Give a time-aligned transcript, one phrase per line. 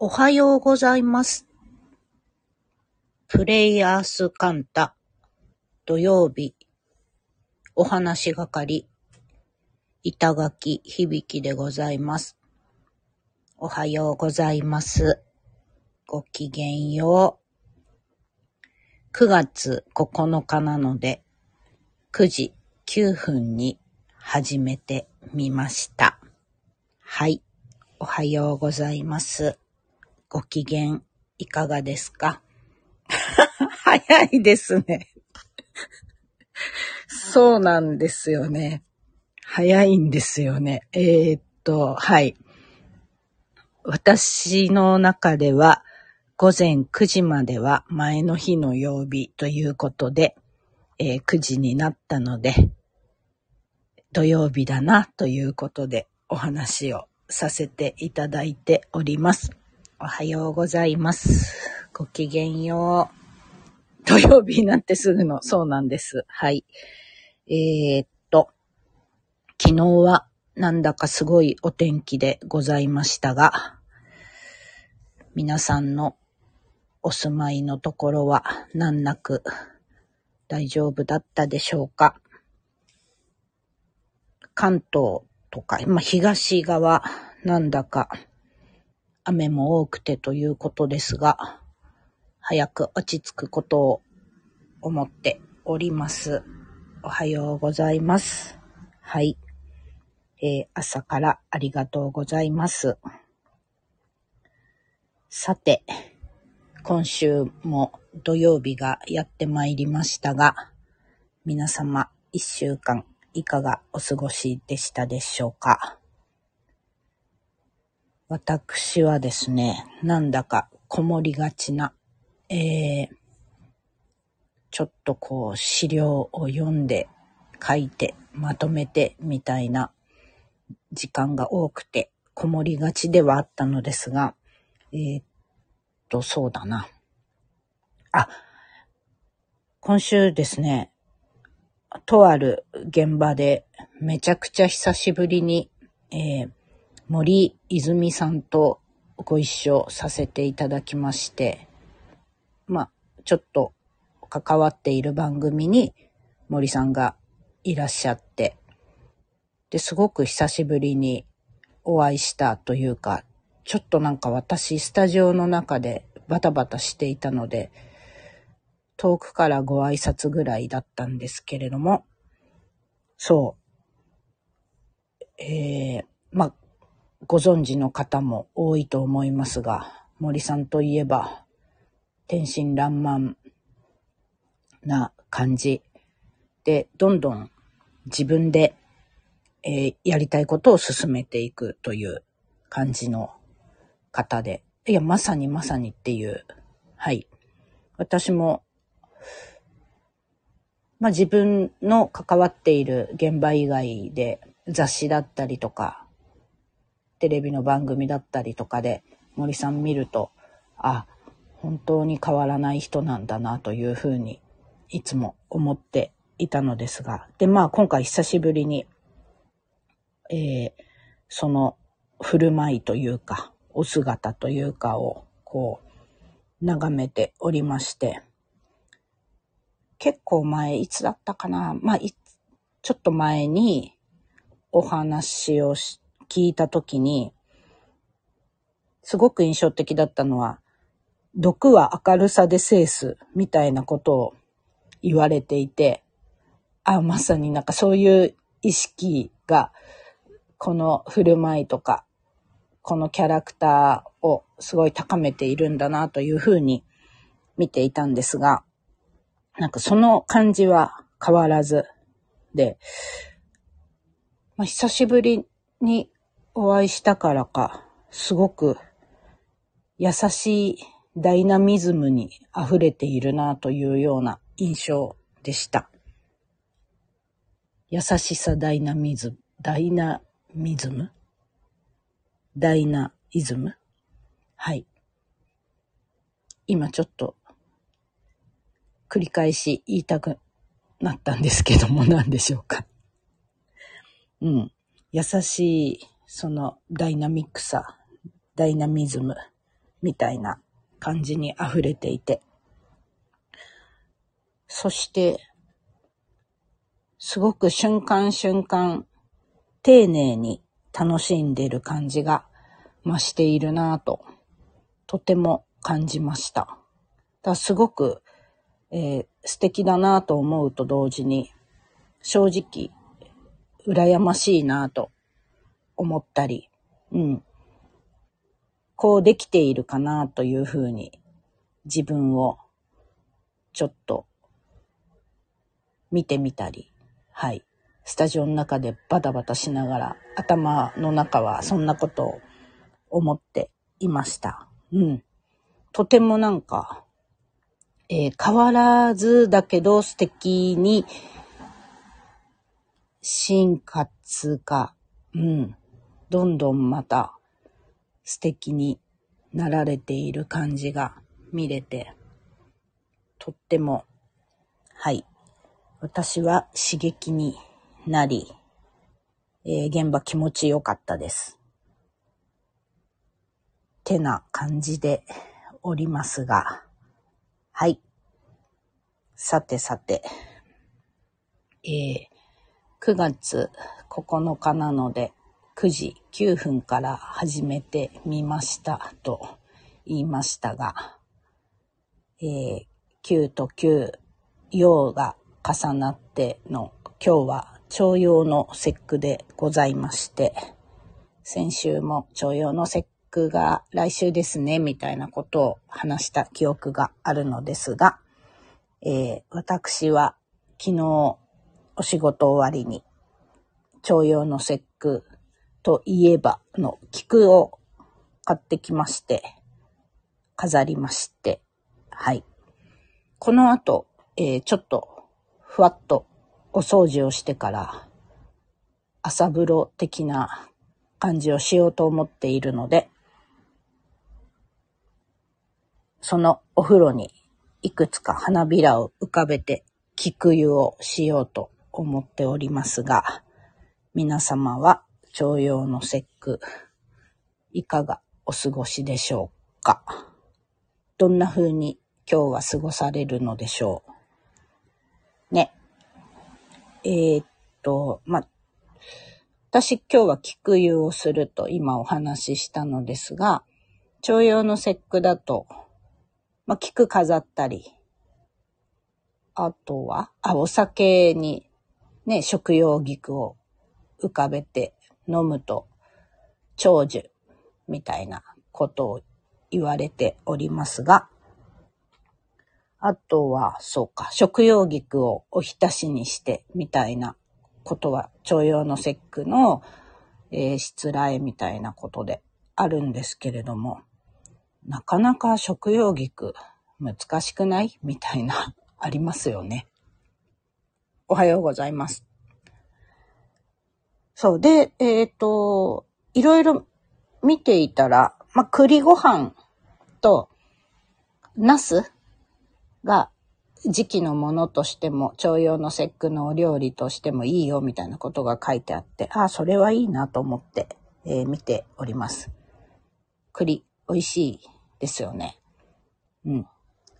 [0.00, 1.44] おはようございます。
[3.26, 4.94] プレイヤースカンタ
[5.86, 6.54] 土曜日
[7.74, 8.86] お話係
[10.04, 12.36] 板垣響でございます。
[13.56, 15.20] おはようございます。
[16.06, 17.40] ごきげんよ
[19.12, 19.16] う。
[19.16, 21.24] 9月9日なので
[22.12, 22.54] 9時
[22.86, 23.80] 9分に
[24.16, 26.20] 始めてみました。
[27.00, 27.42] はい。
[27.98, 29.58] おはようございます。
[30.28, 31.00] ご機嫌
[31.38, 32.42] いかがですか？
[33.84, 35.08] 早いですね。
[37.08, 38.82] そうなんですよね。
[39.44, 40.82] 早いんですよね。
[40.92, 42.36] えーっと、はい。
[43.84, 45.82] 私の中では
[46.36, 50.36] 午前9時までは前の日の曜日ということで、
[50.98, 52.54] えー9時になったので、
[54.12, 59.57] 土曜日だなということでお話をさせていただいております。
[60.00, 61.56] おはようございます。
[61.92, 63.10] ごきげんよ
[64.00, 64.04] う。
[64.04, 66.24] 土曜日になってすぐの、そうなんです。
[66.28, 66.64] はい。
[67.48, 68.50] えー、っと、
[69.60, 73.80] 昨日はなんだかすごいお天気でございましたが、
[75.34, 76.14] 皆さんの
[77.02, 78.44] お住まいのところは
[78.74, 79.42] 難なく
[80.46, 82.20] 大丈夫だったでしょうか
[84.54, 87.02] 関東とか、まあ、東側
[87.42, 88.08] なんだか
[89.30, 91.60] 雨も多くてということですが、
[92.40, 94.00] 早く落ち着くことを
[94.80, 96.42] 思っております。
[97.02, 98.58] おはようございます。
[99.02, 99.36] はい。
[100.40, 102.96] えー朝からありがとうございます。
[105.28, 105.82] さて、
[106.82, 107.92] 今週も
[108.24, 110.70] 土曜日がやってまいりましたが、
[111.44, 115.98] 皆様一週間いかがお過ごしでしたでしょうか？
[118.30, 121.94] 私はですね、なんだかこもりがちな、
[122.50, 123.08] えー、
[124.70, 127.08] ちょっとこう資料を読んで
[127.66, 129.92] 書いてまとめてみたいな
[130.92, 134.34] 時間が多くてこもりがちではあったのですが、
[134.92, 135.24] えーっ
[136.10, 136.86] と、そうだな。
[138.12, 138.28] あ、
[139.80, 140.92] 今週ですね、
[142.04, 143.64] とある現場で
[144.02, 145.70] めちゃくちゃ久しぶりに、
[146.10, 146.57] えー
[147.08, 148.80] 森泉さんと
[149.16, 151.66] ご一緒させていただきまして、
[152.66, 152.90] まあ、
[153.24, 153.72] ちょっと
[154.28, 155.94] 関わっている番組に
[156.50, 157.14] 森さんが
[157.64, 158.56] いらっしゃって、
[159.70, 161.24] で、すごく久しぶりに
[161.82, 163.24] お会いしたというか、
[163.64, 167.70] ちょっとなんか私、スタジオの中でバタバタしていたので、
[168.98, 172.04] 遠くからご挨拶ぐらいだったんですけれども、
[173.16, 173.56] そ
[175.38, 175.42] う。
[175.42, 176.54] えー、まあ、
[177.26, 181.44] ご存知の方も多いと思いますが、森さんといえば、
[182.28, 183.34] 天真爛漫
[184.84, 185.82] な感じ。
[186.64, 187.50] で、どんどん
[188.06, 188.74] 自分で、
[189.64, 192.22] えーやりたいことを進めていくという
[192.68, 193.32] 感じの
[194.12, 196.46] 方で、いや、まさにまさにっていう、
[196.96, 197.26] はい。
[197.96, 198.62] 私も、
[201.00, 206.07] まあ自分の関わっている現場以外で雑誌だったりとか、
[207.18, 209.02] テレビの番組だったりとかで
[209.36, 210.30] 森さん見ると、
[210.76, 211.06] あ、
[211.56, 214.40] 本当に変わらない人なんだなというふうに
[214.88, 218.86] いつも思っていたのですが、で、まあ今回久しぶりに、
[220.30, 220.72] えー
[221.30, 221.76] その
[222.22, 225.82] 振る舞いというか、お姿というかをこ
[226.62, 228.22] う眺めておりまして、
[229.98, 231.76] 結構前、いつだったかな？
[231.82, 233.94] まあ、ちょっと前に
[234.72, 237.32] お話をし聞いたときに、
[239.02, 240.60] すごく印象的だったのは、
[241.34, 244.34] 毒は明るさで制すみたいなことを
[245.02, 246.02] 言われていて、
[246.84, 249.72] あ、まさになんかそういう意識が、
[250.58, 252.04] この振る舞いとか、
[252.82, 256.84] このキャラクターをすごい高めているんだなというふうに
[257.56, 258.64] 見ていたんですが、
[259.58, 261.84] なんかその感じは変わらず
[262.54, 262.78] で、
[264.56, 265.46] まあ、久しぶり
[265.80, 266.10] に
[266.60, 268.76] お会いしたからか、すごく
[269.96, 270.78] 優しい
[271.16, 275.14] ダイナミズムに溢れているなというような印象
[275.44, 275.88] でした。
[277.90, 280.20] 優しさダイナミズム、ダイナ
[280.52, 281.12] ミズム？
[282.56, 283.76] ダイナイズム？
[284.56, 284.84] はい。
[286.66, 287.36] 今ちょっと
[289.08, 290.38] 繰り返し言いたく
[290.98, 292.84] なったんですけども何でしょうか。
[294.40, 294.72] うん。
[295.12, 297.96] 優しい、そのダイナミックさ、
[298.54, 299.34] ダイナミズム
[300.02, 300.60] みたいな
[301.00, 302.42] 感じに溢れていて。
[304.66, 305.38] そして、
[307.18, 309.06] すごく瞬間瞬間、
[309.82, 312.44] 丁寧に楽しんでいる感じが
[313.06, 314.22] 増しているなぁと、
[315.06, 316.76] とても感じました。
[317.42, 318.20] だすごく、
[318.90, 321.50] えー、素敵だなぁと思うと同時に、
[322.20, 322.90] 正直、
[323.86, 325.10] 羨ましいなぁと
[325.98, 326.70] 思ったり、
[327.12, 327.42] うん。
[328.96, 331.12] こうできているかなというふうに
[331.84, 332.58] 自分を
[333.72, 334.26] ちょっと
[336.10, 336.92] 見てみたり、
[337.32, 337.62] はい。
[338.04, 342.40] スタジオの中でバタバタしながら頭の中はそんなことを
[343.10, 344.66] 思っていました。
[344.92, 345.22] うん。
[345.92, 347.04] とてもなんか、
[348.08, 351.04] えー、変わらずだけど素敵に
[353.20, 354.94] 進化つか、
[355.34, 355.76] うん。
[356.30, 357.32] どんどんまた
[358.24, 359.00] 素敵に
[359.54, 361.16] なられている感じが
[361.52, 362.12] 見れて、
[363.38, 364.04] とっても、
[364.94, 365.24] はい、
[366.00, 367.56] 私は刺激に
[368.06, 368.46] なり、
[369.64, 371.58] えー、現場気持ちよかったです。
[374.04, 375.22] てな感じで
[375.82, 376.82] おりますが、
[377.72, 378.00] はい。
[379.34, 380.22] さてさて、
[381.84, 383.70] えー、9月
[384.10, 385.32] 9日なので、
[385.80, 389.58] 9時9分から始めてみましたと
[390.04, 391.16] 言いましたが、
[392.42, 392.80] えー、
[393.22, 394.10] 9と9、
[394.72, 396.92] 陽が重なっての
[397.24, 400.52] 今日は徴用の節句でございまして、
[401.44, 408.18] 先週も徴用の節句が来週ですね、みたいなことを話した記憶があるのですが、
[409.00, 410.34] えー、私は
[410.76, 411.04] 昨日
[411.94, 413.04] お仕事終わりに
[414.02, 415.22] 徴用の節句
[415.88, 417.78] といえばの菊を
[418.44, 419.42] 買ってきまして、
[420.54, 421.62] 飾りまして、
[422.10, 422.44] はい。
[423.38, 424.06] この後、
[424.36, 425.08] えー、ちょっと、
[425.62, 426.26] ふわっと
[426.74, 428.06] お掃除をしてから、
[429.22, 430.68] 朝風呂的な
[431.18, 433.08] 感じをしようと思っているので、
[436.20, 437.30] そのお風呂に
[437.80, 439.86] いくつか花びらを浮かべて
[440.16, 443.42] 菊湯をしようと思っておりますが、
[444.12, 445.07] 皆様は
[445.38, 446.58] 徴用の節句、
[447.70, 450.02] いかがお過ごしでしょうか？
[451.16, 454.02] どんな風に今日は過ごされるのでしょ
[455.52, 455.54] う？
[455.54, 455.72] ね。
[457.04, 457.46] えー、っ
[457.84, 458.48] と、ま、
[459.70, 463.62] 私今日は菊湯をすると今お話ししたのですが、
[464.22, 465.68] 徴用の節句だと、
[466.66, 467.94] ま菊飾ったり、
[469.54, 471.70] あとは、あ、お酒に
[472.26, 473.56] ね、食用菊を
[474.20, 474.94] 浮かべて
[475.28, 475.86] 飲むと
[476.76, 477.30] 長寿
[477.86, 478.42] みたいな
[478.72, 479.20] ことを
[479.70, 481.28] 言われておりますが、
[483.00, 487.36] あとは、そうか、食用菊をおひたしにしてみたいな
[487.84, 489.82] ことは、徴用の節句の、
[490.50, 492.42] えー、失礼みたいなことで
[492.74, 494.00] あるんですけれども、
[494.84, 496.54] なかなか食用菊
[496.98, 497.98] 難しくない？
[498.02, 499.86] みたいな、ありますよね。
[501.28, 502.27] おはようございます。
[504.40, 504.60] そう。
[504.60, 506.86] で、えっ、ー、と、いろいろ
[507.42, 509.52] 見ていたら、まあ、栗ご飯
[510.20, 510.48] と、
[511.56, 512.12] ナス
[513.02, 513.30] が
[513.84, 520.88] 時期のものとしても、徴用の節句のお料理としてもいいよみたいなことが書いてあって、ああ、それはいいなと思って、
[521.24, 522.48] えー、見ております。
[523.52, 524.60] 栗、美味しい
[525.00, 525.58] ですよね。
[526.46, 526.66] うん。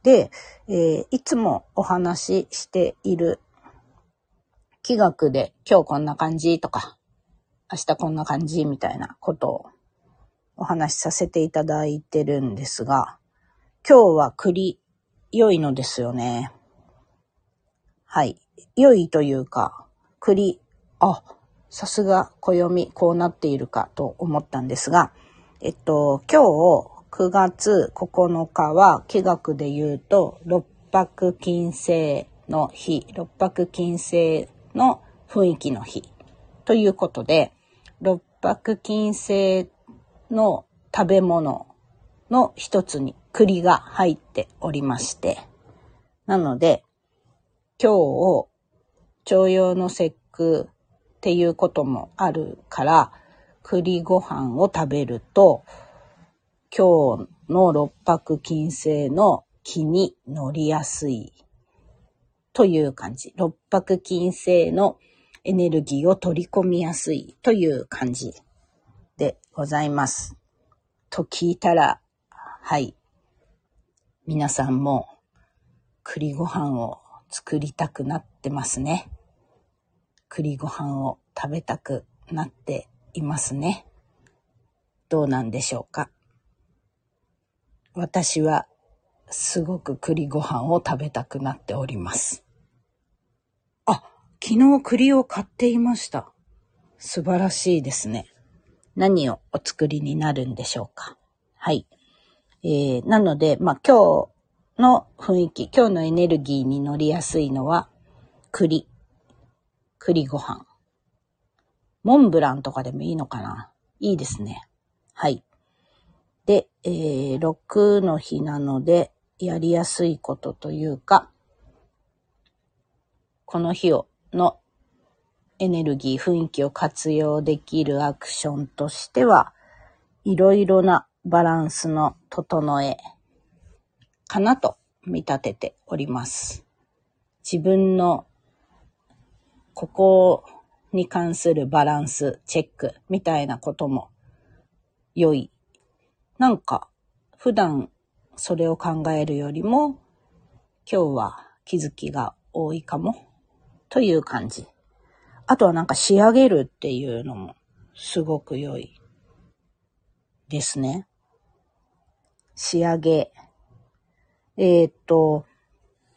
[0.04, 0.30] で、
[0.68, 3.40] えー、いつもお話ししている
[4.84, 6.97] 気学で今日こんな感じとか、
[7.70, 9.66] 明日こんな感じみたいなことを
[10.56, 13.18] お話しさせていただいてるんですが、
[13.87, 14.80] 今日は栗、
[15.32, 16.50] 良いのですよね。
[18.06, 18.40] はい。
[18.75, 19.87] 良いというか、
[20.18, 20.60] 栗、
[20.98, 21.22] あ、
[21.68, 25.12] さすが暦こうなっているかと思ったんですが、
[25.60, 36.02] えっと、今日9月9日は気学で言うと、六白金星の日、六白金星の雰囲気の日
[36.64, 37.52] ということで、
[38.00, 39.68] 六白金星
[40.30, 41.66] の食べ物
[42.30, 45.38] の一つに栗が入っておりまして、
[46.26, 46.84] なので、
[47.82, 48.48] 今日を、
[49.24, 50.68] 徴用の節句
[51.16, 53.12] っていうこともあるから、
[53.62, 55.64] 栗ご飯を食べると、
[56.76, 61.32] 今日の六白金星の気に乗りやすい
[62.52, 63.34] という感じ。
[63.36, 64.98] 六白金星の
[65.48, 68.34] エネルギーを取り込みやすいという感じ
[69.16, 70.36] でございます。
[71.08, 72.94] と聞いたら、はい。
[74.26, 75.08] 皆さんも
[76.02, 77.00] 栗ご飯を
[77.30, 79.08] 作りたくなってますね。
[80.28, 83.86] 栗ご飯を食べたくなっていますね。
[85.08, 86.10] どうなんでしょうか？
[87.94, 88.66] 私は
[89.30, 92.44] すごく栗ご飯を食べたくなっております。
[94.42, 96.30] 昨日栗を買っていました。
[96.99, 98.26] 素晴らしいですね。
[98.97, 101.16] 何をお作りになるんでしょうか。
[101.57, 101.87] はい。
[102.62, 104.28] えー、なので、まあ、今
[104.76, 107.88] 日の雰囲気、今日のエネルギーに乗りやすいのは、
[108.50, 108.88] 栗。
[109.99, 110.66] 栗ご飯。
[112.02, 114.62] モンブランとかでもいいのかないいですね。
[115.14, 115.45] はい。
[116.47, 121.30] で、えー、6の日なので、やりやすいことというか、
[123.45, 124.58] この日を、の
[125.58, 129.52] エネルギー、雰囲気を活用できるアクションとしては、
[130.25, 132.97] いろいろなバランスの整え
[134.28, 136.64] かなと見立てております。
[137.50, 138.26] 自分の
[139.75, 140.44] ここ
[140.92, 144.11] に関するバランスチェックみたいなことも
[145.14, 145.50] 良い。
[146.38, 146.88] なんか
[147.37, 147.90] 普段
[148.37, 149.99] それを考えるよりも
[150.90, 153.27] 今日は気づきが多いかも
[153.88, 154.66] という感じ。
[155.47, 157.57] あとはなんか仕上げるっていうのも
[157.95, 159.00] すごく良い
[160.49, 161.07] ですね。
[162.54, 163.33] 仕上げ。
[164.57, 165.47] えー、っと、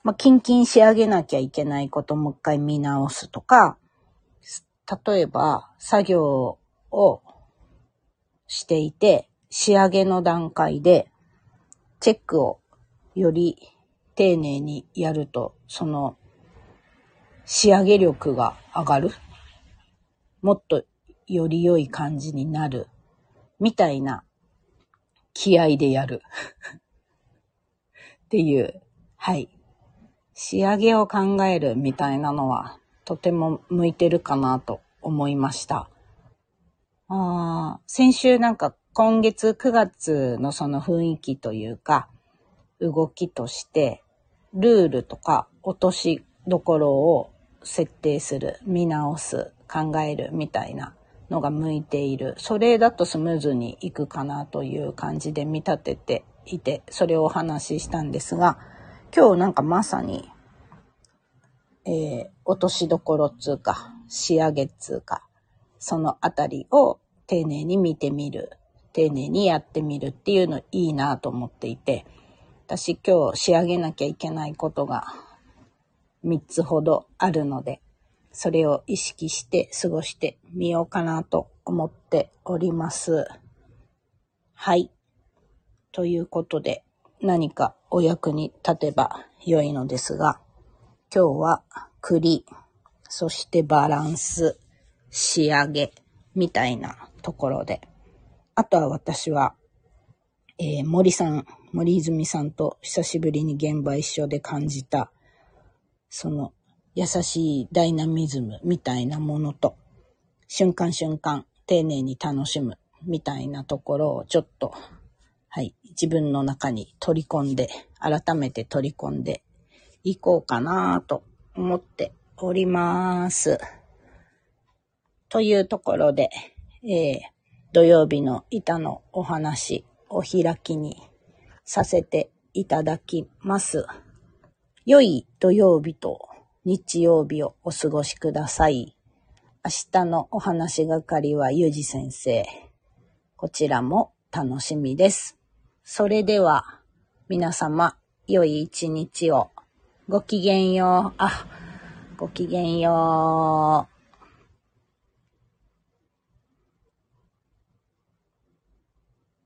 [0.04, 3.78] まあ、キンキン仕上げなきゃいけないこともう一回見直すとか、
[5.06, 6.58] 例えば作業
[6.92, 7.22] を
[8.48, 11.10] していて、仕上げの段階で
[12.00, 12.60] チェックを
[13.16, 13.58] より
[14.16, 16.18] 丁寧にやると、その
[17.46, 19.12] 仕上げ力が上がる？
[20.42, 20.84] もっと
[21.28, 22.88] より良い感じになる。
[23.60, 24.24] みたいな
[25.34, 26.22] 気合でやる。
[28.26, 28.82] っていう、
[29.18, 29.50] はい。
[30.34, 35.90] 仕上げを考えるみたいなのはとても向いてるかなと思いました。
[37.10, 42.10] あ先週なんか今月9月のその雰囲気というか
[42.80, 44.02] 動きとして
[44.54, 47.32] ルールとか落としどころを
[47.64, 50.96] 設定する、見直す、考えるみたいな
[51.30, 52.36] のが向いている。
[52.38, 58.58] それだとスムーズにいくかなという感じで見立てていて、それをお話ししたんですが、
[59.16, 60.30] 今日なんかまさに、
[61.86, 65.24] えー、落としどころっつうか、仕上げっつうか、
[65.80, 68.52] そのあたりを丁寧に見てみる、
[68.94, 72.06] 丁寧にやってみるっていうのいいなと思っていて、
[72.68, 75.06] 私今日仕上げなきゃいけないことが
[76.26, 77.82] 3つほどあるので、
[78.32, 83.28] それを意識して過ごしてみようかなと思っております。
[84.54, 84.92] はい。
[85.92, 86.84] ということで、
[87.22, 90.40] 何かお役に立てば良いのですが、
[91.14, 91.64] 今日は
[92.00, 92.46] 栗、
[93.10, 94.58] そしてバランス、
[95.10, 95.92] 仕上げ、
[96.34, 97.82] みたいなところで、
[98.56, 99.56] あとは私は、
[100.58, 105.12] えー、森さん、森泉さんと久しぶりに現場一緒で感じた
[106.12, 106.54] その
[106.94, 109.78] 優しいダイナミズムみたいなものと、
[110.50, 114.74] 瞬間瞬間丁寧に楽しむみたいなところをちょっと、
[115.48, 119.42] はい、自分の中に取り込んで、改めて取り込んで
[120.04, 121.24] いこうかなと
[121.56, 123.58] 思っております。
[125.30, 126.30] というところで、
[126.84, 127.20] えー、
[127.72, 131.02] 土曜日の板のお話、お開きに
[131.64, 133.88] させていただきます。
[134.92, 136.28] 良い土曜日と
[136.66, 138.94] 日曜日をお過ごしください。
[139.64, 142.46] 明日のお話がかりはゆうじ先生。
[143.38, 145.38] こちらも楽しみです。
[145.86, 146.82] それでは、
[147.30, 147.96] 皆様、
[148.28, 149.52] 良い一日を。
[150.10, 151.14] ごきげんよう。
[151.20, 151.46] あ、
[152.18, 154.01] ごきげんよう。